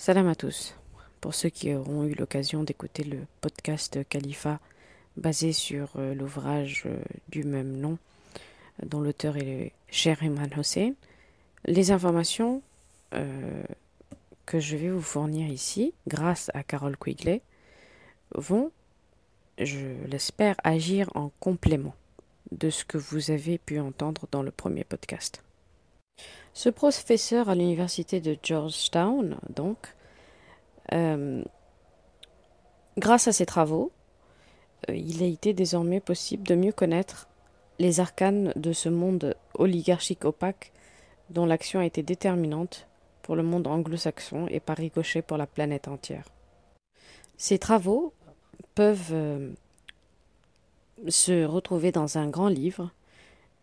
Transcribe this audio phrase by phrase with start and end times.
[0.00, 0.76] Salam à tous.
[1.20, 4.60] Pour ceux qui auront eu l'occasion d'écouter le podcast Khalifa
[5.16, 7.98] basé sur euh, l'ouvrage euh, du même nom,
[8.86, 10.92] dont l'auteur est Cher Iman Hossein,
[11.64, 12.62] les informations
[13.12, 13.64] euh,
[14.46, 17.42] que je vais vous fournir ici, grâce à Carole Quigley,
[18.36, 18.70] vont,
[19.58, 21.96] je l'espère, agir en complément
[22.52, 25.42] de ce que vous avez pu entendre dans le premier podcast.
[26.58, 29.94] Ce professeur à l'université de Georgetown, donc,
[30.92, 31.44] euh,
[32.98, 33.92] grâce à ses travaux,
[34.90, 37.28] euh, il a été désormais possible de mieux connaître
[37.78, 40.72] les arcanes de ce monde oligarchique opaque
[41.30, 42.88] dont l'action a été déterminante
[43.22, 46.24] pour le monde anglo-saxon et par ricochet pour la planète entière.
[47.36, 48.12] Ces travaux
[48.74, 49.52] peuvent euh,
[51.06, 52.90] se retrouver dans un grand livre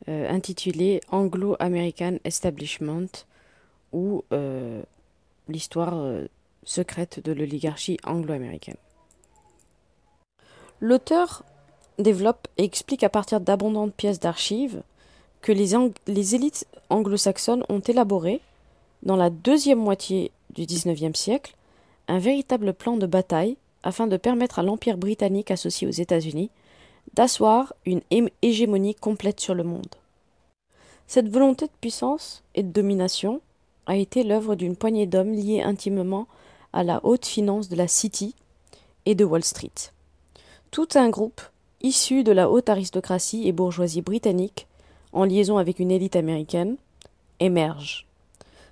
[0.08, 3.08] euh, intitulé Anglo-American Establishment
[3.92, 4.84] ou euh,
[5.48, 6.26] l'histoire euh,
[6.64, 8.78] secrète de l'oligarchie anglo-américaine.
[10.80, 11.44] L'auteur
[11.98, 14.84] développe et explique à partir d'abondantes pièces d'archives
[15.42, 15.72] que les,
[16.08, 18.42] les élites anglo-saxonnes ont élaboré,
[19.04, 21.56] dans la deuxième moitié du XIXe siècle,
[22.08, 26.50] un véritable plan de bataille afin de permettre à l'Empire britannique associé aux États-Unis
[27.16, 28.02] d'asseoir une
[28.42, 29.96] hégémonie complète sur le monde.
[31.08, 33.42] Cette volonté de puissance et de domination
[33.86, 36.28] a été l'œuvre d'une poignée d'hommes liés intimement
[36.74, 38.36] à la haute finance de la City
[39.06, 39.92] et de Wall Street.
[40.72, 41.42] Tout un groupe
[41.82, 44.68] issu de la haute aristocratie et bourgeoisie britannique,
[45.14, 46.76] en liaison avec une élite américaine,
[47.40, 48.08] émerge.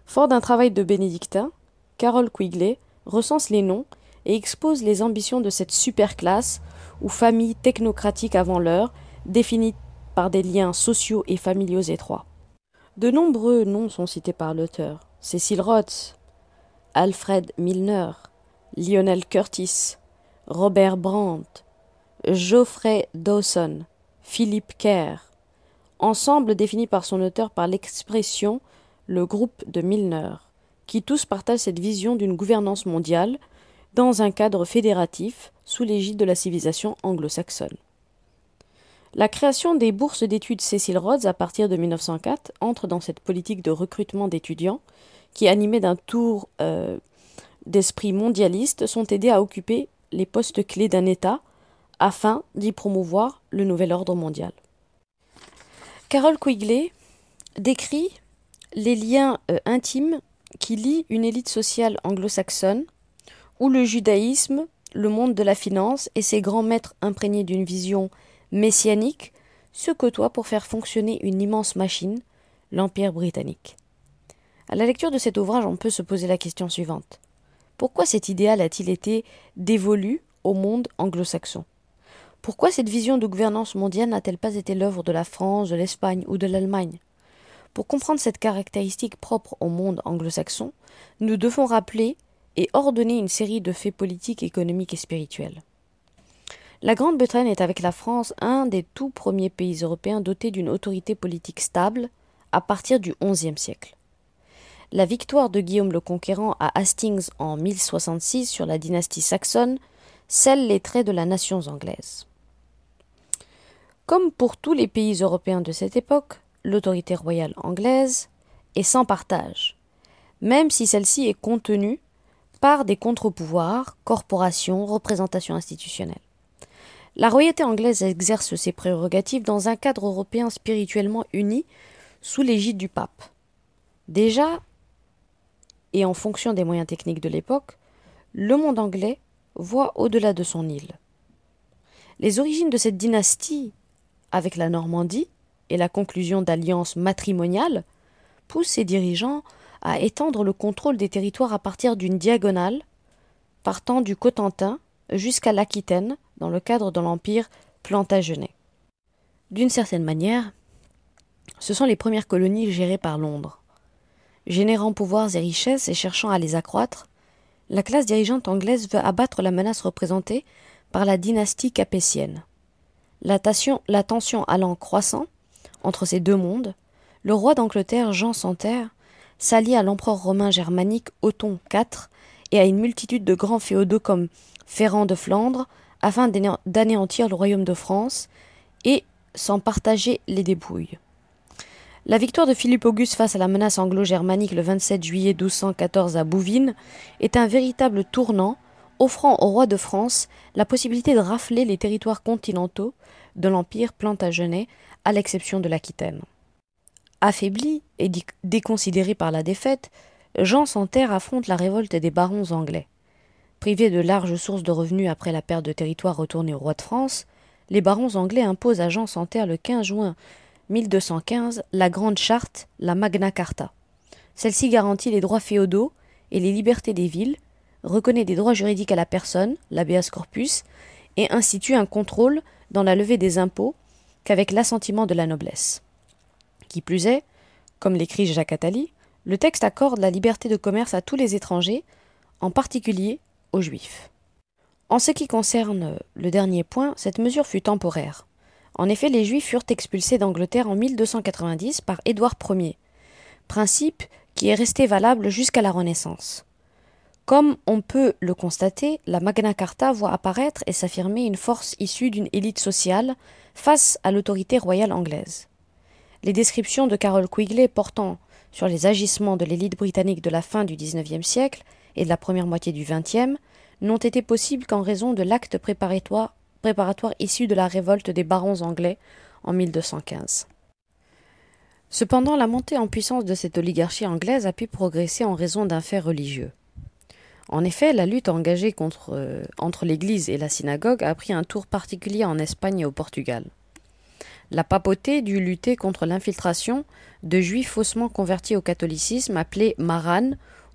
[0.06, 1.52] Fort d'un travail de bénédictin,
[1.98, 3.86] Carol Quigley recense les noms
[4.26, 6.62] et expose les ambitions de cette superclasse
[7.02, 8.94] ou famille technocratique avant l'heure,
[9.26, 9.76] définie
[10.16, 12.26] par des liens sociaux et familiaux étroits.
[12.98, 15.00] De nombreux noms sont cités par l'auteur.
[15.20, 16.16] Cecil Rhodes,
[16.94, 18.12] Alfred Milner,
[18.78, 19.96] Lionel Curtis,
[20.48, 21.64] Robert Brandt,
[22.28, 23.86] Geoffrey Dawson,
[24.22, 25.32] Philip Kerr,
[26.00, 28.62] ensemble défini par son auteur par l'expression
[29.08, 30.36] le groupe de Milner,
[30.86, 33.40] qui tous partagent cette vision d'une gouvernance mondiale
[33.96, 37.78] dans un cadre fédératif sous l'égide de la civilisation anglo-saxonne.
[39.16, 43.62] La création des bourses d'études Cecil Rhodes à partir de 1904 entre dans cette politique
[43.62, 44.82] de recrutement d'étudiants
[45.36, 46.98] qui, animés d'un tour euh,
[47.68, 51.42] d'esprit mondialiste, sont aidés à occuper les postes clés d'un État
[52.00, 54.52] afin d'y promouvoir le nouvel ordre mondial.
[56.10, 56.92] Carol Quigley
[57.58, 58.10] décrit
[58.74, 60.20] les liens euh, intimes
[60.60, 62.86] qui lient une élite sociale anglo-saxonne
[63.64, 68.10] où le judaïsme, le monde de la finance et ses grands maîtres imprégnés d'une vision
[68.52, 69.32] messianique
[69.72, 72.20] se côtoient pour faire fonctionner une immense machine,
[72.74, 73.78] l'Empire britannique.
[74.68, 77.22] À la lecture de cet ouvrage, on peut se poser la question suivante.
[77.78, 79.24] Pourquoi cet idéal a-t-il été
[79.56, 81.64] dévolu au monde anglo-saxon?
[82.42, 86.26] Pourquoi cette vision de gouvernance mondiale n'a-t-elle pas été l'œuvre de la France, de l'Espagne
[86.28, 87.00] ou de l'Allemagne?
[87.74, 90.74] Pour comprendre cette caractéristique propre au monde anglo-saxon,
[91.22, 92.18] nous devons rappeler
[92.56, 95.62] et ordonner une série de faits politiques, économiques et spirituels.
[96.82, 101.16] La Grande-Bretagne est avec la France un des tout premiers pays européens dotés d'une autorité
[101.16, 102.10] politique stable
[102.52, 103.96] à partir du XIe siècle.
[104.92, 109.80] La victoire de Guillaume le Conquérant à Hastings en 1066 sur la dynastie saxonne
[110.28, 112.28] scelle les traits de la nation anglaise.
[114.06, 118.30] Comme pour tous les pays européens de cette époque, l'autorité royale anglaise
[118.76, 119.78] est sans partage,
[120.42, 122.00] même si celle-ci est contenue
[122.86, 126.16] des contre-pouvoirs, corporations, représentations institutionnelles.
[127.18, 131.66] La royauté anglaise exerce ses prérogatives dans un cadre européen spirituellement uni
[132.22, 133.24] sous l'égide du pape.
[134.08, 134.62] Déjà,
[135.92, 137.78] et en fonction des moyens techniques de l'époque,
[138.34, 139.20] le monde anglais
[139.56, 140.94] voit au-delà de son île.
[142.20, 143.74] Les origines de cette dynastie,
[144.32, 145.28] avec la Normandie
[145.70, 147.84] et la conclusion d'alliances matrimoniales,
[148.48, 149.44] poussent ses dirigeants
[149.84, 152.82] à étendre le contrôle des territoires à partir d'une diagonale
[153.62, 154.80] partant du Cotentin
[155.12, 157.50] jusqu'à l'Aquitaine dans le cadre de l'Empire
[157.84, 158.50] plantagenet.
[159.52, 160.52] D'une certaine manière,
[161.60, 163.62] ce sont les premières colonies gérées par Londres.
[164.48, 167.08] Générant pouvoirs et richesses et cherchant à les accroître,
[167.70, 170.44] la classe dirigeante anglaise veut abattre la menace représentée
[170.92, 172.44] par la dynastie capétienne.
[173.22, 175.28] La tension, la tension allant croissant
[175.82, 176.74] entre ces deux mondes,
[177.24, 178.93] le roi d'Angleterre Jean Santerre
[179.44, 182.08] s'allie à l'empereur romain germanique Othon IV
[182.52, 184.30] et à une multitude de grands féodaux comme
[184.66, 185.68] Ferrand de Flandre,
[186.02, 186.30] afin
[186.66, 188.30] d'anéantir le royaume de France
[188.86, 189.04] et
[189.36, 190.98] s'en partager les dépouilles.
[192.06, 196.24] La victoire de Philippe Auguste face à la menace anglo-germanique le 27 juillet 1214 à
[196.24, 196.74] Bouvines
[197.20, 198.58] est un véritable tournant
[199.00, 202.94] offrant au roi de France la possibilité de rafler les territoires continentaux
[203.36, 204.68] de l'Empire plantagenet,
[205.04, 206.22] à l'exception de l'Aquitaine.
[207.26, 208.12] Affaibli et
[208.44, 209.92] déconsidéré par la défaite,
[210.38, 212.86] Jean sans terre affronte la révolte des barons anglais.
[213.62, 216.82] Privés de larges sources de revenus après la perte de territoire retournée au roi de
[216.82, 217.26] France,
[217.70, 220.18] les barons anglais imposent à Jean sans terre le 15 juin
[220.70, 223.72] 1215 la Grande Charte, la Magna Carta.
[224.36, 225.94] Celle-ci garantit les droits féodaux
[226.32, 227.38] et les libertés des villes,
[227.84, 230.64] reconnaît des droits juridiques à la personne, l'habeas corpus,
[231.16, 232.42] et institue un contrôle
[232.72, 233.76] dans la levée des impôts
[234.26, 235.83] qu'avec l'assentiment de la noblesse.
[236.74, 237.22] Qui plus est,
[237.78, 238.92] comme l'écrit Jacques Attali,
[239.26, 241.84] le texte accorde la liberté de commerce à tous les étrangers,
[242.42, 243.20] en particulier
[243.52, 244.10] aux juifs.
[244.90, 248.26] En ce qui concerne le dernier point, cette mesure fut temporaire.
[248.74, 252.80] En effet, les Juifs furent expulsés d'Angleterre en 1290 par Édouard Ier,
[253.48, 254.02] principe
[254.34, 256.44] qui est resté valable jusqu'à la Renaissance.
[257.26, 262.10] Comme on peut le constater, la Magna Carta voit apparaître et s'affirmer une force issue
[262.10, 263.16] d'une élite sociale
[263.54, 265.48] face à l'autorité royale anglaise.
[266.24, 268.18] Les descriptions de Carol Quigley portant
[268.54, 271.64] sur les agissements de l'élite britannique de la fin du XIXe siècle
[271.98, 273.38] et de la première moitié du XXe
[273.82, 278.98] n'ont été possibles qu'en raison de l'acte préparatoire issu de la révolte des barons anglais
[279.44, 280.48] en 1215.
[281.90, 285.82] Cependant, la montée en puissance de cette oligarchie anglaise a pu progresser en raison d'un
[285.82, 286.52] fait religieux.
[287.50, 288.74] En effet, la lutte engagée
[289.10, 292.92] euh, entre l'Église et la synagogue a pris un tour particulier en Espagne et au
[292.92, 293.44] Portugal.
[294.52, 296.86] La papauté dut lutter contre l'infiltration
[297.24, 300.32] de juifs faussement convertis au catholicisme appelés maran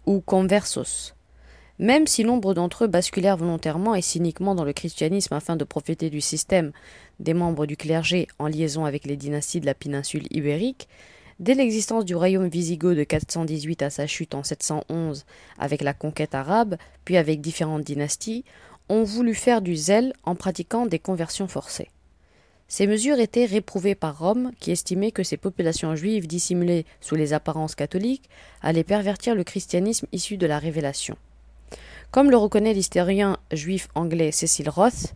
[0.07, 1.15] ou conversos,
[1.79, 6.11] même si nombre d'entre eux basculèrent volontairement et cyniquement dans le christianisme afin de profiter
[6.11, 6.73] du système
[7.21, 10.89] des membres du clergé en liaison avec les dynasties de la péninsule ibérique,
[11.39, 15.25] dès l'existence du royaume wisigoth de 418 à sa chute en 711
[15.59, 18.45] avec la conquête arabe, puis avec différentes dynasties,
[18.89, 21.91] ont voulu faire du zèle en pratiquant des conversions forcées.
[22.71, 27.33] Ces mesures étaient réprouvées par Rome, qui estimait que ces populations juives dissimulées sous les
[27.33, 28.29] apparences catholiques
[28.61, 31.17] allaient pervertir le christianisme issu de la révélation.
[32.11, 35.15] Comme le reconnaît l'historien juif anglais Cecil Roth,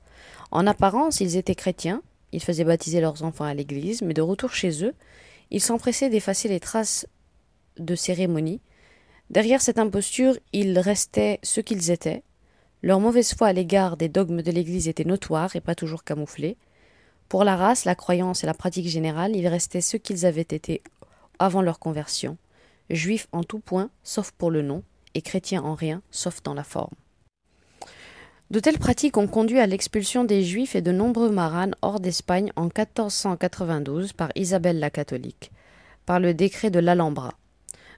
[0.51, 2.03] en apparence ils étaient chrétiens,
[2.33, 4.95] ils faisaient baptiser leurs enfants à l'église, mais de retour chez eux,
[5.51, 7.07] ils s'empressaient d'effacer les traces
[7.79, 8.63] de cérémonie.
[9.29, 12.23] Derrière cette imposture, ils restaient ce qu'ils étaient.
[12.81, 16.57] Leur mauvaise foi à l'égard des dogmes de l'Église était notoire et pas toujours camouflée.
[17.33, 20.83] Pour la race, la croyance et la pratique générale, ils restaient ce qu'ils avaient été
[21.39, 22.37] avant leur conversion,
[22.91, 24.83] juifs en tout point, sauf pour le nom,
[25.15, 26.93] et chrétien en rien, sauf dans la forme.
[28.51, 32.53] De telles pratiques ont conduit à l'expulsion des Juifs et de nombreux maranes hors d'Espagne
[32.55, 35.53] en 1492 par Isabelle la catholique,
[36.05, 37.33] par le décret de l'Alhambra.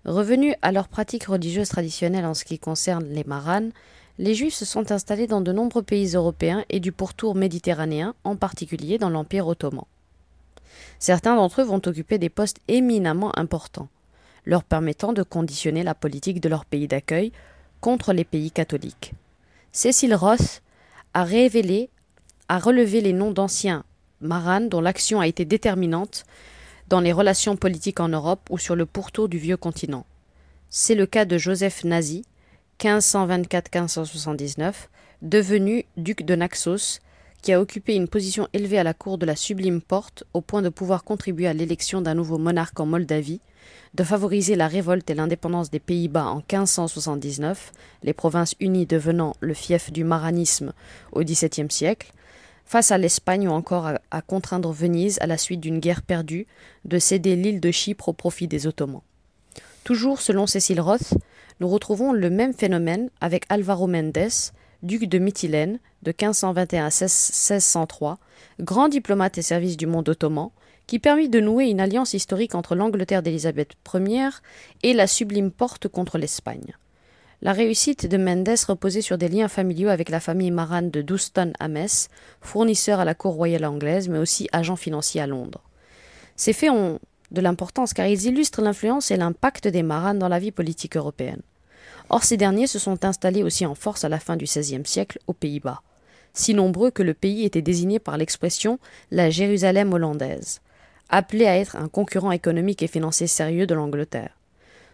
[0.04, 3.72] Revenus à leurs pratiques religieuses traditionnelles en ce qui concerne les maranes,
[4.18, 8.36] les Juifs se sont installés dans de nombreux pays européens et du pourtour méditerranéen, en
[8.36, 9.84] particulier dans l'Empire ottoman.
[10.98, 13.88] Certains d'entre eux vont occuper des postes éminemment importants
[14.44, 17.32] leur permettant de conditionner la politique de leur pays d'accueil
[17.80, 19.12] contre les pays catholiques.
[19.72, 20.62] Cécile Ross
[21.14, 21.90] a révélé,
[22.48, 23.84] a relevé les noms d'anciens
[24.20, 26.24] maranes dont l'action a été déterminante
[26.88, 30.06] dans les relations politiques en Europe ou sur le pourtour du vieux continent.
[30.70, 32.24] C'est le cas de Joseph Nazi,
[32.80, 34.74] 1524-1579,
[35.22, 37.00] devenu duc de Naxos,
[37.42, 40.62] qui a occupé une position élevée à la cour de la Sublime Porte au point
[40.62, 43.40] de pouvoir contribuer à l'élection d'un nouveau monarque en Moldavie,
[43.92, 47.72] de favoriser la révolte et l'indépendance des Pays-Bas en 1579,
[48.02, 50.72] les provinces unies devenant le fief du maranisme
[51.12, 52.12] au XVIIe siècle,
[52.64, 56.46] face à l'Espagne ou encore à, à, contraindre Venise, à la suite d'une guerre perdue,
[56.86, 59.02] de céder l'île de Chypre au profit des Ottomans.
[59.84, 61.12] Toujours selon Cécile Roth,
[61.60, 68.18] nous retrouvons le même phénomène avec Alvaro Mendes, duc de Mytilène, de 1521 à 1603,
[68.60, 70.50] grand diplomate et service du monde ottoman,
[70.86, 74.28] qui permit de nouer une alliance historique entre l'Angleterre d'Élisabeth Ier
[74.82, 76.76] et la sublime porte contre l'Espagne.
[77.40, 81.52] La réussite de Mendes reposait sur des liens familiaux avec la famille marane de Douston
[81.58, 82.08] à Metz,
[82.40, 85.62] fournisseur à la cour royale anglaise, mais aussi agent financier à Londres.
[86.36, 86.98] Ces faits ont
[87.34, 91.42] de l'importance car ils illustrent l'influence et l'impact des maranes dans la vie politique européenne.
[92.08, 95.18] Or, ces derniers se sont installés aussi en force à la fin du XVIe siècle
[95.26, 95.82] aux Pays-Bas,
[96.32, 98.78] si nombreux que le pays était désigné par l'expression
[99.10, 100.60] la Jérusalem hollandaise,
[101.08, 104.36] appelé à être un concurrent économique et financier sérieux de l'Angleterre.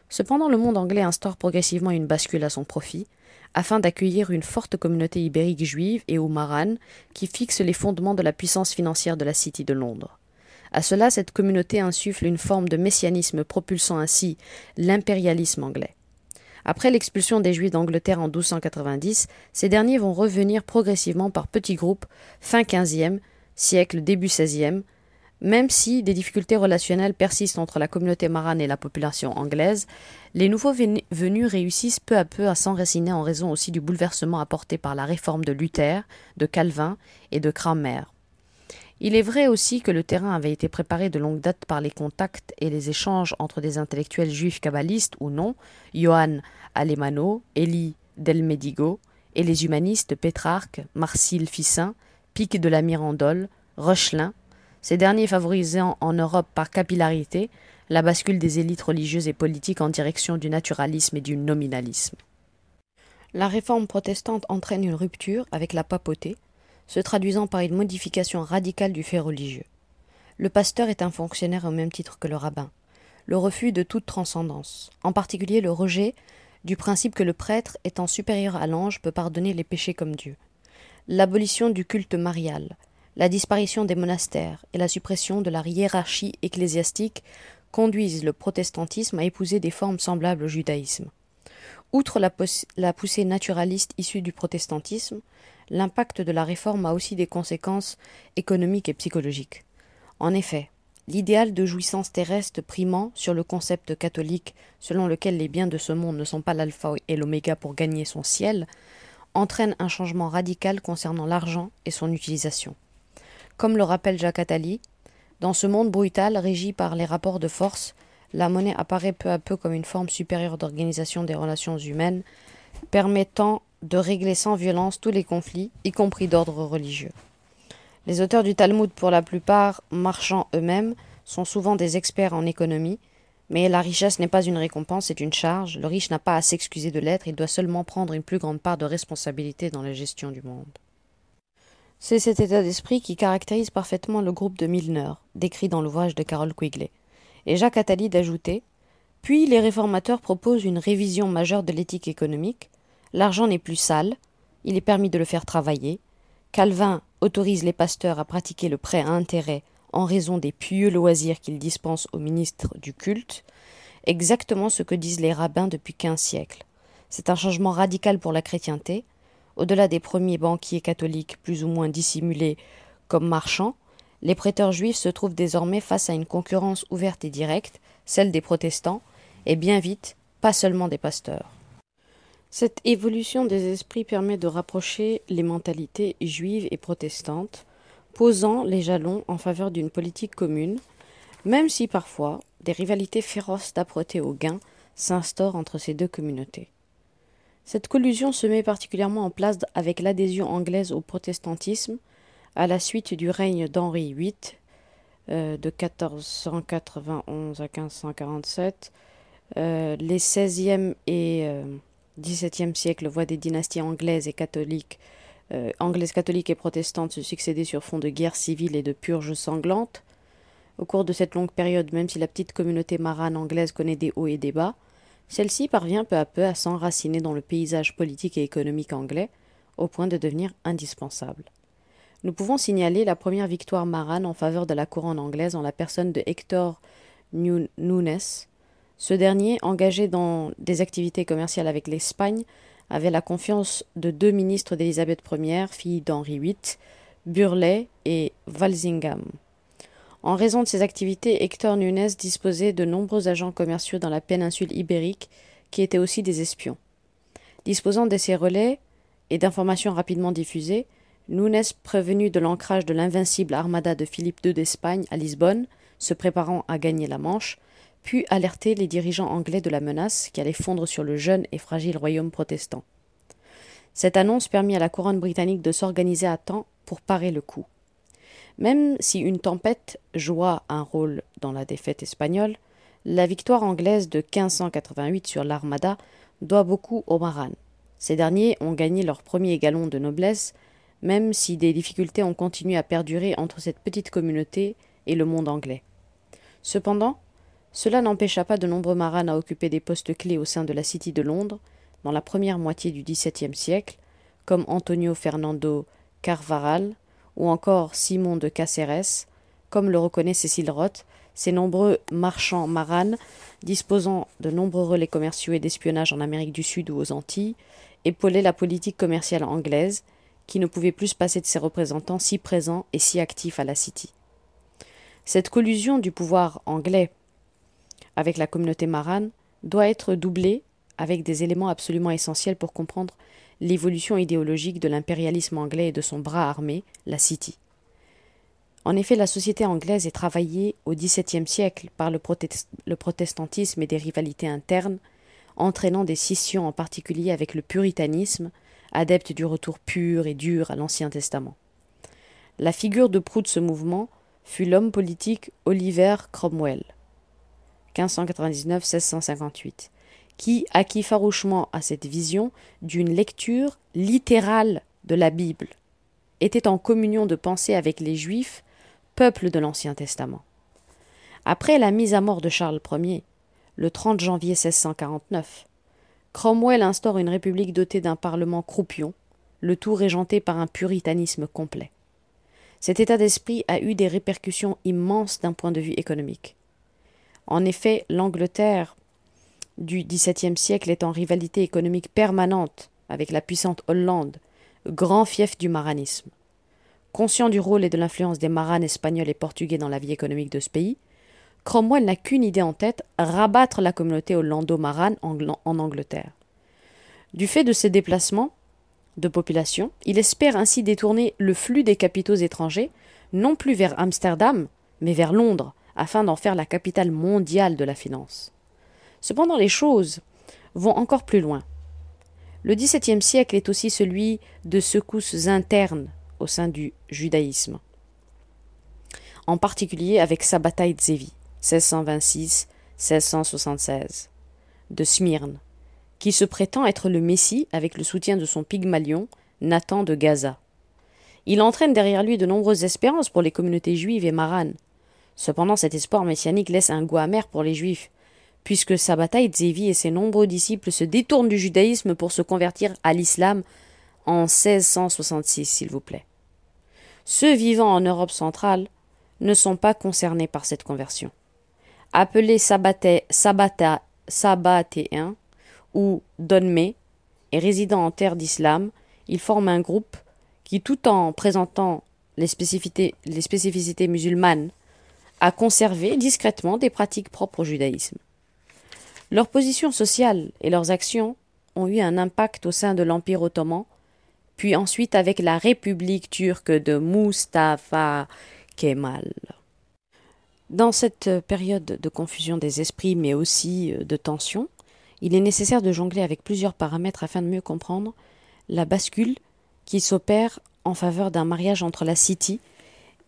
[0.09, 3.07] Cependant, le monde anglais instaure progressivement une bascule à son profit,
[3.55, 6.79] afin d'accueillir une forte communauté ibérique juive et oumarane
[7.15, 10.20] qui fixe les fondements de la puissance financière de la City de Londres.
[10.73, 14.37] À cela, cette communauté insuffle une forme de messianisme propulsant ainsi
[14.77, 15.97] l'impérialisme anglais.
[16.65, 22.07] Après l'expulsion des Juifs d'Angleterre en 1290, ces derniers vont revenir progressivement par petits groupes
[22.41, 23.19] fin XVe
[23.57, 24.83] siècle, début XVIe,
[25.43, 29.87] même si des difficultés relationnelles persistent entre la communauté marane et la population anglaise,
[30.35, 34.77] les nouveaux venus réussissent peu à peu à s'enraciner en raison aussi du bouleversement apporté
[34.77, 36.03] par la réforme de Luther,
[36.37, 36.99] de Calvin
[37.33, 38.03] et de Cranmer.
[39.03, 41.91] Il est vrai aussi que le terrain avait été préparé de longue date par les
[41.91, 45.55] contacts et les échanges entre des intellectuels juifs kabbalistes ou non,
[45.95, 46.43] Johann
[46.75, 49.01] Alemano, Elie Del Medigo,
[49.35, 51.95] et les humanistes Pétrarque, Marcille Fissin,
[52.35, 54.35] Pic de la Mirandole, Rochelin,
[54.83, 57.49] ces derniers favorisant en Europe par capillarité
[57.89, 62.17] la bascule des élites religieuses et politiques en direction du naturalisme et du nominalisme.
[63.33, 66.37] La réforme protestante entraîne une rupture avec la papauté,
[66.91, 69.63] se traduisant par une modification radicale du fait religieux.
[70.39, 72.69] Le pasteur est un fonctionnaire au même titre que le rabbin.
[73.27, 76.17] Le refus de toute transcendance, en particulier le rejet
[76.65, 80.35] du principe que le prêtre, étant supérieur à l'ange, peut pardonner les péchés comme Dieu.
[81.07, 82.77] L'abolition du culte marial,
[83.17, 87.23] la disparition des monastères et la suppression de la hiérarchie ecclésiastique
[87.71, 91.09] conduisent le protestantisme à épouser des formes semblables au judaïsme.
[91.93, 95.21] Outre la, poussée naturaliste issue du protestantisme,
[95.71, 97.97] l'impact de la réforme a aussi des conséquences
[98.37, 99.65] économiques et psychologiques.
[100.19, 100.71] En effet,
[101.09, 105.93] l'idéal de jouissance terrestre primant sur le concept catholique selon lequel les biens de ce
[105.93, 108.67] monde ne sont pas l'alpha et l'oméga pour gagner son ciel,
[109.35, 112.75] entraîne un changement radical concernant l'argent et son utilisation.
[113.57, 114.81] Comme le rappelle Jacques Attali,
[115.41, 117.95] dans ce monde brutal régi par les rapports de force,
[118.33, 122.23] la monnaie apparaît peu à peu comme une forme supérieure d'organisation des relations humaines,
[122.91, 127.13] permettant de régler sans violence tous les conflits, y compris d'ordre religieux.
[128.07, 130.95] Les auteurs du Talmud, pour la plupart marchands eux-mêmes,
[131.25, 132.99] sont souvent des experts en économie,
[133.51, 135.79] mais la richesse n'est pas une récompense, c'est une charge.
[135.79, 138.61] Le riche n'a pas à s'excuser de l'être, il doit seulement prendre une plus grande
[138.61, 140.79] part de responsabilité dans la gestion du monde.
[141.99, 146.23] C'est cet état d'esprit qui caractérise parfaitement le groupe de Milner, décrit dans l'ouvrage de
[146.23, 146.91] Carol Quigley.
[147.47, 148.63] Et Jacques Attali d'ajouter
[149.21, 152.71] Puis les réformateurs proposent une révision majeure de l'éthique économique,
[153.13, 154.17] L'argent n'est plus sale,
[154.65, 156.01] il est permis de le faire travailler.
[156.53, 159.63] Calvin autorise les pasteurs à pratiquer le prêt à intérêt
[159.93, 163.45] en raison des pieux loisirs qu'ils dispensent aux ministres du culte,
[164.07, 166.65] exactement ce que disent les rabbins depuis quinze siècles.
[167.09, 169.05] C'est un changement radical pour la chrétienté.
[169.57, 172.57] Au-delà des premiers banquiers catholiques plus ou moins dissimulés
[173.09, 173.75] comme marchands,
[174.23, 178.41] les prêteurs juifs se trouvent désormais face à une concurrence ouverte et directe, celle des
[178.41, 179.03] protestants,
[179.47, 181.51] et bien vite, pas seulement des pasteurs.
[182.51, 187.65] Cette évolution des esprits permet de rapprocher les mentalités juives et protestantes,
[188.13, 190.81] posant les jalons en faveur d'une politique commune,
[191.45, 194.59] même si parfois des rivalités féroces d'âpreté au gain
[194.97, 196.69] s'instaurent entre ces deux communautés.
[197.65, 201.99] Cette collusion se met particulièrement en place avec l'adhésion anglaise au protestantisme
[202.57, 204.35] à la suite du règne d'Henri VIII
[205.29, 208.93] euh, de 1491 à 1547.
[209.57, 211.65] Euh, les 16e et euh,
[212.19, 214.99] XVIIe siècle voit des dynasties anglaises et catholiques,
[215.53, 219.35] euh, anglaises catholiques et protestantes se succéder sur fond de guerres civiles et de purges
[219.35, 220.03] sanglantes.
[220.79, 224.13] Au cours de cette longue période, même si la petite communauté marane anglaise connaît des
[224.17, 224.75] hauts et des bas,
[225.29, 229.29] celle-ci parvient peu à peu à s'enraciner dans le paysage politique et économique anglais,
[229.77, 231.45] au point de devenir indispensable.
[232.23, 235.73] Nous pouvons signaler la première victoire marane en faveur de la couronne anglaise en la
[235.73, 236.81] personne de Hector
[237.33, 237.69] Nunes,
[239.01, 242.45] ce dernier, engagé dans des activités commerciales avec l'Espagne,
[242.91, 246.57] avait la confiance de deux ministres d'Élisabeth Ier, fille d'Henri VIII,
[247.25, 249.23] Burleigh et Walsingham.
[250.23, 254.77] En raison de ses activités, Hector Nunes disposait de nombreux agents commerciaux dans la péninsule
[254.77, 255.31] ibérique
[255.71, 256.77] qui étaient aussi des espions.
[257.65, 258.81] Disposant de ces relais
[259.31, 260.85] et d'informations rapidement diffusées,
[261.31, 265.67] Nunes, prévenu de l'ancrage de l'invincible armada de Philippe II d'Espagne à Lisbonne,
[265.99, 267.59] se préparant à gagner la Manche,
[268.03, 271.59] puis alerter les dirigeants anglais de la menace qui allait fondre sur le jeune et
[271.59, 272.83] fragile royaume protestant.
[273.95, 277.67] Cette annonce permit à la couronne britannique de s'organiser à temps pour parer le coup.
[278.59, 282.57] Même si une tempête joua un rôle dans la défaite espagnole,
[283.05, 285.97] la victoire anglaise de 1588 sur l'Armada
[286.43, 287.55] doit beaucoup aux Maranes.
[287.99, 290.55] Ces derniers ont gagné leur premier égalon de noblesse,
[291.03, 294.77] même si des difficultés ont continué à perdurer entre cette petite communauté
[295.07, 295.83] et le monde anglais.
[296.63, 297.19] Cependant,
[297.73, 300.83] cela n'empêcha pas de nombreux marins à occuper des postes clés au sein de la
[300.83, 301.59] City de Londres
[302.05, 303.99] dans la première moitié du XVIIe siècle,
[304.45, 305.87] comme Antonio Fernando
[306.23, 306.95] Carvaral
[307.37, 309.27] ou encore Simon de Caceres,
[309.71, 313.17] comme le reconnaît Cécile Roth, ces nombreux marchands maranes,
[313.63, 317.55] disposant de nombreux relais commerciaux et d'espionnage en Amérique du Sud ou aux Antilles,
[318.05, 320.03] épaulaient la politique commerciale anglaise,
[320.47, 323.65] qui ne pouvait plus se passer de ses représentants si présents et si actifs à
[323.65, 324.13] la City.
[325.25, 327.11] Cette collusion du pouvoir anglais
[328.17, 329.31] avec la communauté marane
[329.63, 330.63] doit être doublée
[330.99, 333.17] avec des éléments absolument essentiels pour comprendre
[333.61, 337.59] l'évolution idéologique de l'impérialisme anglais et de son bras armé, la City.
[338.85, 342.21] En effet, la société anglaise est travaillée au XVIIe siècle par le,
[342.87, 344.99] le, protestantisme et des rivalités internes,
[345.57, 348.51] entraînant des scissions en particulier avec le puritanisme,
[348.93, 351.57] adepte du retour pur et dur à l'Ancien Testament.
[352.59, 354.09] La figure de proue de ce mouvement
[354.45, 356.85] fut l'homme politique Oliver Cromwell,
[357.97, 359.91] 1599-1658,
[360.37, 362.51] qui acquit farouchement à cette vision
[362.83, 365.69] d'une lecture littérale de la Bible,
[366.41, 368.65] était en communion de pensée avec les Juifs,
[369.17, 370.43] peuple de l'Ancien Testament.
[371.45, 373.23] Après la mise à mort de Charles Ier,
[373.77, 375.67] le 30 janvier 1649,
[376.33, 379.13] Cromwell instaure une république dotée d'un parlement croupion,
[379.61, 381.91] le tout régenté par un puritanisme complet.
[382.79, 386.57] Cet état d'esprit a eu des répercussions immenses d'un point de vue économique.
[387.47, 388.97] En effet, l'Angleterre
[389.79, 394.37] du XVIIe siècle est en rivalité économique permanente avec la puissante Hollande,
[394.87, 396.31] grand fief du maranisme.
[397.13, 400.53] Conscient du rôle et de l'influence des maranes espagnols et portugais dans la vie économique
[400.53, 400.97] de ce pays,
[401.65, 406.33] Cromwell n'a qu'une idée en tête rabattre la communauté hollando-marane en Angleterre.
[407.35, 408.53] Du fait de ses déplacements
[409.17, 412.91] de population, il espère ainsi détourner le flux des capitaux étrangers,
[413.33, 414.69] non plus vers Amsterdam,
[415.01, 418.53] mais vers Londres, afin d'en faire la capitale mondiale de la finance.
[419.21, 420.21] Cependant, les choses
[420.75, 421.63] vont encore plus loin.
[422.63, 427.81] Le XVIIe siècle est aussi celui de secousses internes au sein du judaïsme,
[429.47, 434.29] en particulier avec sa bataille de Zévi, 1626-1676,
[434.89, 435.59] de Smyrne,
[436.19, 439.29] qui se prétend être le Messie avec le soutien de son Pygmalion,
[439.61, 440.59] Nathan de Gaza.
[441.45, 444.73] Il entraîne derrière lui de nombreuses espérances pour les communautés juives et maranes.
[445.41, 448.11] Cependant, cet espoir messianique laisse un goût amer pour les juifs,
[448.63, 453.15] puisque sa bataille et ses nombreux disciples se détournent du judaïsme pour se convertir à
[453.15, 453.63] l'islam
[454.27, 456.27] en 1666, s'il vous plaît.
[457.25, 458.87] Ceux vivant en Europe centrale
[459.41, 461.31] ne sont pas concernés par cette conversion.
[462.13, 464.01] Appelés sabbatéens
[465.95, 466.97] ou donmé
[467.53, 468.91] et résidant en terre d'islam,
[469.27, 470.19] ils forment un groupe
[470.65, 472.05] qui, tout en présentant
[472.37, 473.15] les spécificités
[474.07, 474.71] musulmanes,
[475.41, 478.19] a conservé discrètement des pratiques propres au judaïsme.
[479.31, 481.37] Leur position sociale et leurs actions
[481.77, 483.85] ont eu un impact au sein de l'Empire ottoman,
[484.57, 488.29] puis ensuite avec la République turque de Mustafa
[488.77, 489.33] Kemal.
[490.69, 494.69] Dans cette période de confusion des esprits, mais aussi de tension,
[495.21, 498.15] il est nécessaire de jongler avec plusieurs paramètres afin de mieux comprendre
[498.69, 499.37] la bascule
[499.85, 502.61] qui s'opère en faveur d'un mariage entre la City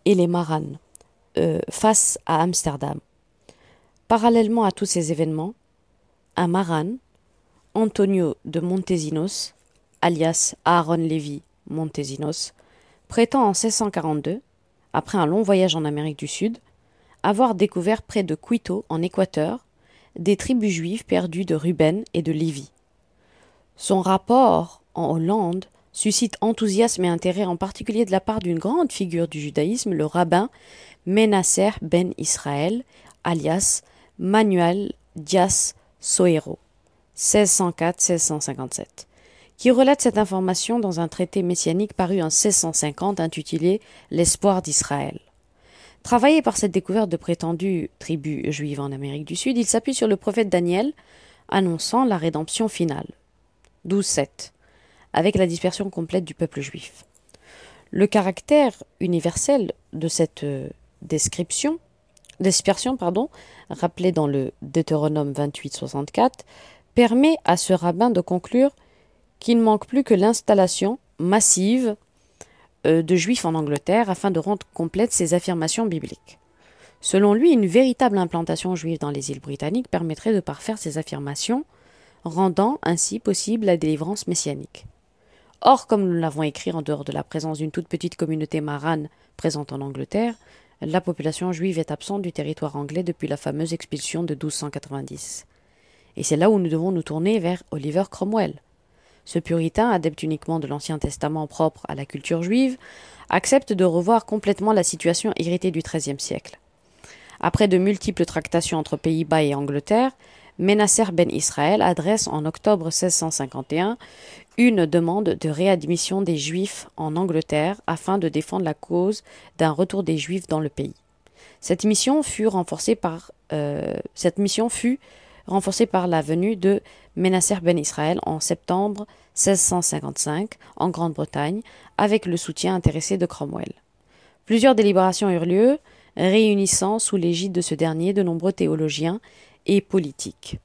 [0.05, 0.79] et les Maranes
[1.39, 2.99] euh, face à Amsterdam.
[4.09, 5.55] Parallèlement à tous ces événements,
[6.37, 6.97] un Maran,
[7.75, 9.55] Antonio de Montesinos,
[10.03, 12.53] alias Aaron Levy Montesinos,
[13.09, 14.41] prétend en 1642,
[14.93, 16.59] après un long voyage en Amérique du Sud,
[17.23, 19.65] avoir découvert près de Quito, en Équateur,
[20.19, 22.71] des tribus juives perdues de Ruben et de Lévi.
[23.77, 28.93] Son rapport en Hollande suscite enthousiasme et intérêt en particulier de la part d'une grande
[28.93, 30.51] figure du judaïsme, le rabbin
[31.07, 32.85] Menasser ben Israël,
[33.25, 33.83] alias
[34.19, 36.59] Manuel Dias Soero,
[37.17, 38.85] 1604-1657,
[39.57, 45.19] qui relate cette information dans un traité messianique paru en 1650 intitulé L'espoir d'Israël.
[46.03, 50.09] Travaillé par cette découverte de prétendues tribus juives en Amérique du Sud, il s'appuie sur
[50.09, 50.93] le prophète Daniel,
[51.49, 53.07] annonçant la rédemption finale.
[53.89, 54.53] 12.7.
[55.13, 57.05] Avec la dispersion complète du peuple juif.
[57.91, 60.71] Le caractère universel de cette euh,
[61.03, 61.79] description
[62.43, 63.31] dispersion, pardon,
[63.71, 66.31] rappelée dans le Deutéronome 28-64,
[66.95, 68.71] permet à ce rabbin de conclure
[69.41, 71.97] qu'il ne manque plus que l'installation massive
[72.87, 76.39] euh, de juifs en Angleterre afin de rendre complètes ces affirmations bibliques.
[77.01, 81.65] Selon lui, une véritable implantation juive dans les îles britanniques permettrait de parfaire ces affirmations,
[82.25, 84.87] rendant ainsi possible la délivrance messianique.
[85.61, 89.09] Or, comme nous l'avons écrit en dehors de la présence d'une toute petite communauté marane
[89.37, 90.35] présente en Angleterre,
[90.85, 95.47] la population juive est absente du territoire anglais depuis la fameuse expulsion de 1290.
[96.17, 98.61] Et c'est là où nous devons nous tourner vers Oliver Cromwell.
[99.25, 102.77] Ce puritain, adepte uniquement de l'Ancien Testament propre à la culture juive,
[103.31, 106.59] accepte de revoir complètement la situation héritée du XIIIe siècle.
[107.41, 110.11] Après de multiples tractations entre Pays-Bas et Angleterre,
[110.59, 113.97] Menasser ben Israël adresse en octobre 1651
[114.59, 119.23] une demande de réadmission des Juifs en Angleterre afin de défendre la cause
[119.59, 120.95] d'un retour des Juifs dans le pays.
[121.61, 124.99] Cette mission fut renforcée par, euh, cette mission fut
[125.47, 126.83] renforcée par la venue de
[127.17, 131.63] Menasser ben Israël en septembre 1655 en Grande-Bretagne
[131.99, 133.73] avec le soutien intéressé de Cromwell.
[134.45, 135.79] Plusieurs délibérations eurent lieu,
[136.17, 139.21] réunissant sous l'égide de ce dernier de nombreux théologiens
[139.67, 140.59] et politiques.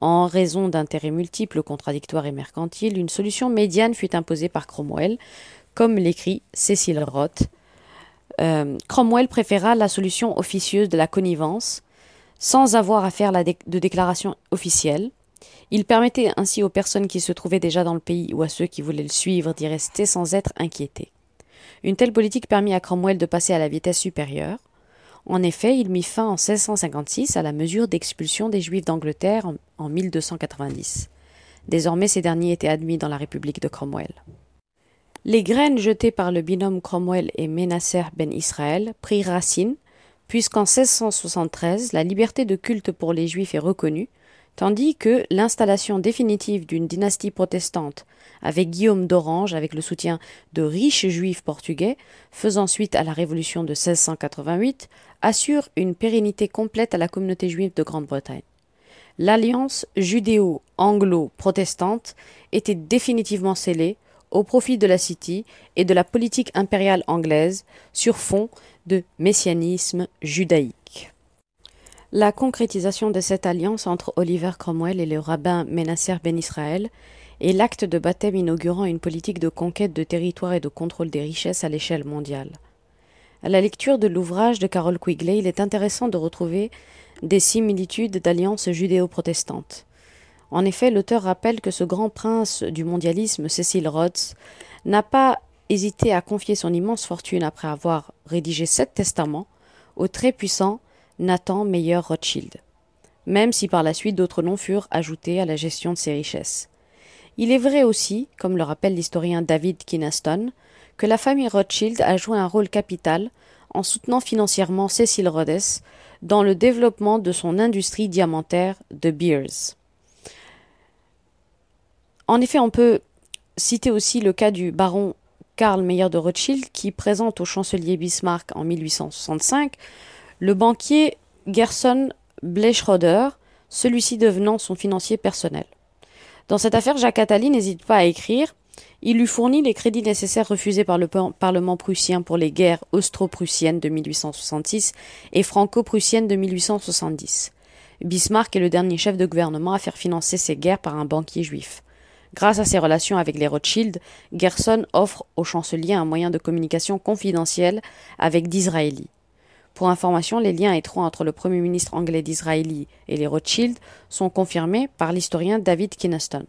[0.00, 5.18] En raison d'intérêts multiples, contradictoires et mercantiles, une solution médiane fut imposée par Cromwell,
[5.74, 7.44] comme l'écrit Cécile Roth.
[8.40, 11.82] Euh, Cromwell préféra la solution officieuse de la connivence,
[12.38, 15.10] sans avoir à faire de déclaration officielle.
[15.70, 18.66] Il permettait ainsi aux personnes qui se trouvaient déjà dans le pays ou à ceux
[18.66, 21.12] qui voulaient le suivre d'y rester sans être inquiétés.
[21.82, 24.58] Une telle politique permit à Cromwell de passer à la vitesse supérieure.
[25.30, 29.46] En effet, il mit fin en 1656 à la mesure d'expulsion des Juifs d'Angleterre
[29.78, 31.08] en 1290.
[31.68, 34.12] Désormais, ces derniers étaient admis dans la République de Cromwell.
[35.24, 39.76] Les graines jetées par le binôme Cromwell et Menasser ben Israël prirent racine,
[40.26, 44.08] puisqu'en 1673 la liberté de culte pour les Juifs est reconnue,
[44.56, 48.04] tandis que l'installation définitive d'une dynastie protestante
[48.42, 50.18] avec Guillaume d'Orange avec le soutien
[50.52, 51.96] de riches juifs portugais,
[52.30, 54.88] faisant suite à la révolution de 1688,
[55.22, 58.42] assure une pérennité complète à la communauté juive de Grande-Bretagne.
[59.18, 62.14] L'alliance judéo-anglo-protestante
[62.52, 63.96] était définitivement scellée
[64.30, 65.44] au profit de la City
[65.76, 68.48] et de la politique impériale anglaise sur fond
[68.86, 71.12] de messianisme judaïque.
[72.12, 76.88] La concrétisation de cette alliance entre Oliver Cromwell et le rabbin Menasser Ben Israël
[77.40, 81.22] est l'acte de baptême inaugurant une politique de conquête de territoire et de contrôle des
[81.22, 82.50] richesses à l'échelle mondiale.
[83.42, 86.70] À la lecture de l'ouvrage de Carol Quigley, il est intéressant de retrouver
[87.22, 89.86] des similitudes d'alliances judéo-protestantes.
[90.50, 94.34] En effet, l'auteur rappelle que ce grand prince du mondialisme, Cecil Rhodes,
[94.84, 95.38] n'a pas
[95.70, 99.46] hésité à confier son immense fortune après avoir rédigé sept testaments
[99.96, 100.80] au très puissant
[101.18, 102.56] Nathan Meyer Rothschild,
[103.26, 106.68] même si par la suite d'autres noms furent ajoutés à la gestion de ses richesses.
[107.38, 110.52] Il est vrai aussi, comme le rappelle l'historien David Kinaston,
[111.00, 113.30] que la famille Rothschild a joué un rôle capital
[113.72, 115.80] en soutenant financièrement Cecil Rhodes
[116.20, 119.76] dans le développement de son industrie diamantaire de Beers.
[122.28, 123.00] En effet, on peut
[123.56, 125.14] citer aussi le cas du baron
[125.56, 129.76] Karl Meyer de Rothschild qui présente au chancelier Bismarck en 1865
[130.38, 132.10] le banquier Gerson
[132.42, 133.30] Blechroder,
[133.70, 135.64] celui-ci devenant son financier personnel.
[136.48, 138.54] Dans cette affaire, Jacques Attali n'hésite pas à écrire
[139.02, 143.80] il lui fournit les crédits nécessaires refusés par le Parlement prussien pour les guerres austro-prussiennes
[143.80, 144.92] de 1866
[145.32, 147.52] et franco-prussiennes de 1870.
[148.02, 151.42] Bismarck est le dernier chef de gouvernement à faire financer ces guerres par un banquier
[151.42, 151.82] juif.
[152.34, 154.00] Grâce à ses relations avec les Rothschild,
[154.32, 157.80] Gerson offre au chancelier un moyen de communication confidentiel
[158.18, 159.08] avec d'Israéli.
[159.74, 162.66] Pour information, les liens étroits entre le premier ministre anglais d'Israël
[163.08, 166.44] et les Rothschild sont confirmés par l'historien David Kinaston.